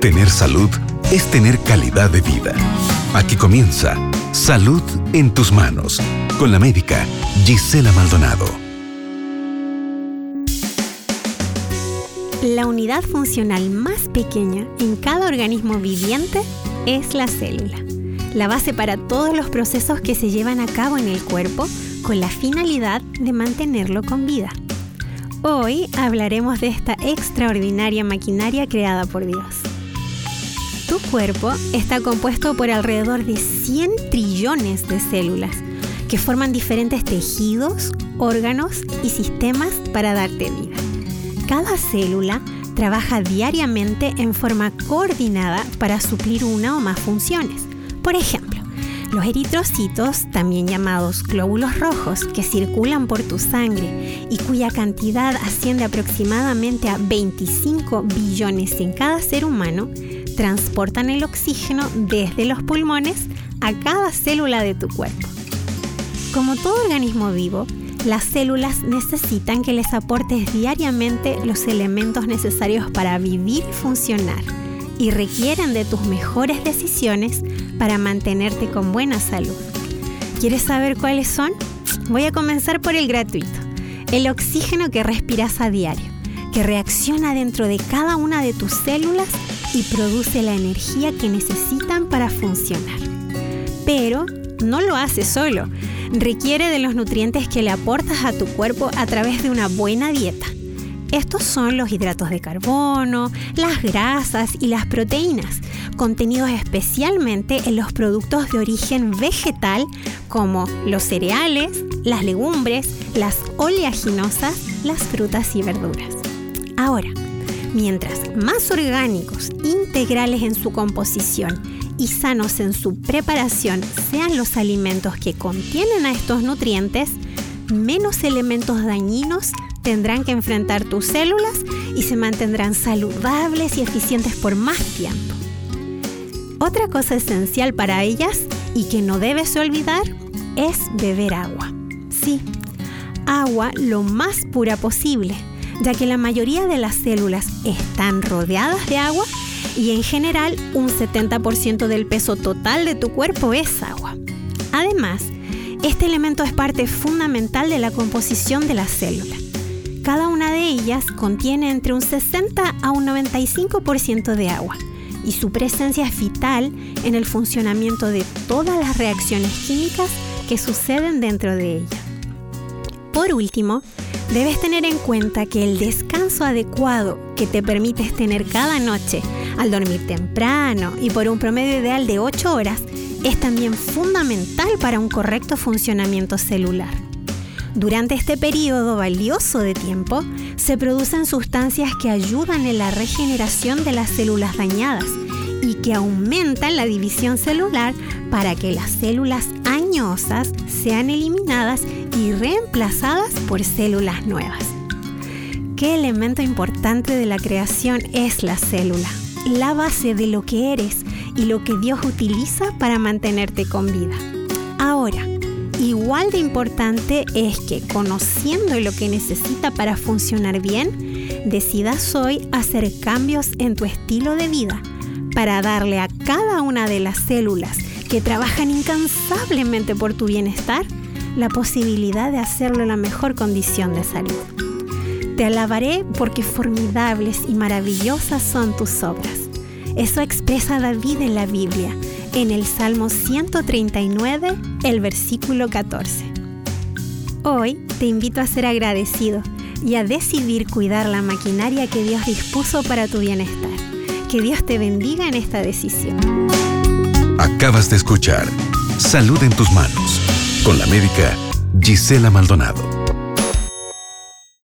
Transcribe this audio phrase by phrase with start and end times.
[0.00, 0.70] Tener salud
[1.10, 2.54] es tener calidad de vida.
[3.14, 3.96] Aquí comienza
[4.30, 4.80] Salud
[5.12, 6.00] en tus manos
[6.38, 7.04] con la médica
[7.44, 8.46] Gisela Maldonado.
[12.42, 16.42] La unidad funcional más pequeña en cada organismo viviente
[16.86, 17.78] es la célula,
[18.34, 21.66] la base para todos los procesos que se llevan a cabo en el cuerpo
[22.02, 24.50] con la finalidad de mantenerlo con vida.
[25.42, 29.67] Hoy hablaremos de esta extraordinaria maquinaria creada por Dios.
[30.88, 35.54] Tu cuerpo está compuesto por alrededor de 100 trillones de células
[36.08, 40.76] que forman diferentes tejidos, órganos y sistemas para darte vida.
[41.46, 42.40] Cada célula
[42.74, 47.64] trabaja diariamente en forma coordinada para suplir una o más funciones.
[48.02, 48.58] Por ejemplo,
[49.12, 55.84] los eritrocitos, también llamados glóbulos rojos, que circulan por tu sangre y cuya cantidad asciende
[55.84, 59.88] aproximadamente a 25 billones en cada ser humano,
[60.38, 63.26] transportan el oxígeno desde los pulmones
[63.60, 65.26] a cada célula de tu cuerpo.
[66.32, 67.66] Como todo organismo vivo,
[68.06, 74.44] las células necesitan que les aportes diariamente los elementos necesarios para vivir y funcionar
[74.96, 77.42] y requieren de tus mejores decisiones
[77.76, 79.56] para mantenerte con buena salud.
[80.38, 81.50] ¿Quieres saber cuáles son?
[82.10, 83.58] Voy a comenzar por el gratuito,
[84.12, 86.06] el oxígeno que respiras a diario,
[86.54, 89.26] que reacciona dentro de cada una de tus células
[89.74, 92.98] y produce la energía que necesitan para funcionar.
[93.84, 94.26] Pero
[94.62, 95.68] no lo hace solo,
[96.12, 100.10] requiere de los nutrientes que le aportas a tu cuerpo a través de una buena
[100.10, 100.46] dieta.
[101.10, 105.60] Estos son los hidratos de carbono, las grasas y las proteínas,
[105.96, 109.86] contenidos especialmente en los productos de origen vegetal
[110.28, 116.14] como los cereales, las legumbres, las oleaginosas, las frutas y verduras.
[116.76, 117.10] Ahora,
[117.74, 121.62] Mientras más orgánicos, integrales en su composición
[121.98, 127.10] y sanos en su preparación sean los alimentos que contienen a estos nutrientes,
[127.72, 129.52] menos elementos dañinos
[129.82, 131.64] tendrán que enfrentar tus células
[131.94, 135.34] y se mantendrán saludables y eficientes por más tiempo.
[136.60, 138.40] Otra cosa esencial para ellas
[138.74, 140.02] y que no debes olvidar
[140.56, 141.72] es beber agua.
[142.10, 142.40] Sí,
[143.26, 145.34] agua lo más pura posible
[145.82, 149.24] ya que la mayoría de las células están rodeadas de agua
[149.76, 154.16] y en general un 70% del peso total de tu cuerpo es agua.
[154.72, 155.22] Además,
[155.82, 159.36] este elemento es parte fundamental de la composición de la célula.
[160.02, 164.76] Cada una de ellas contiene entre un 60 a un 95% de agua
[165.24, 166.72] y su presencia es vital
[167.04, 170.08] en el funcionamiento de todas las reacciones químicas
[170.48, 171.98] que suceden dentro de ella.
[173.12, 173.82] Por último,
[174.32, 179.22] Debes tener en cuenta que el descanso adecuado que te permites tener cada noche
[179.56, 182.82] al dormir temprano y por un promedio ideal de 8 horas
[183.24, 186.92] es también fundamental para un correcto funcionamiento celular.
[187.74, 190.22] Durante este periodo valioso de tiempo
[190.56, 195.06] se producen sustancias que ayudan en la regeneración de las células dañadas
[195.62, 197.94] y que aumentan la división celular
[198.30, 201.82] para que las células añosas sean eliminadas
[202.18, 204.64] y reemplazadas por células nuevas.
[205.76, 209.08] ¿Qué elemento importante de la creación es la célula?
[209.46, 211.04] La base de lo que eres
[211.36, 214.16] y lo que Dios utiliza para mantenerte con vida.
[214.78, 215.24] Ahora,
[215.80, 222.90] igual de importante es que conociendo lo que necesita para funcionar bien, decidas hoy hacer
[223.00, 224.82] cambios en tu estilo de vida
[225.38, 227.78] para darle a cada una de las células
[228.10, 230.84] que trabajan incansablemente por tu bienestar
[231.36, 234.34] la posibilidad de hacerlo en la mejor condición de salud.
[235.36, 239.48] Te alabaré porque formidables y maravillosas son tus obras.
[239.94, 241.94] Eso expresa David en la Biblia,
[242.34, 246.24] en el Salmo 139, el versículo 14.
[247.44, 249.44] Hoy te invito a ser agradecido
[249.86, 253.87] y a decidir cuidar la maquinaria que Dios dispuso para tu bienestar.
[254.28, 256.18] Que Dios te bendiga en esta decisión.
[257.38, 258.46] Acabas de escuchar
[258.98, 260.20] Salud en tus manos
[260.64, 261.34] con la médica
[261.80, 262.97] Gisela Maldonado.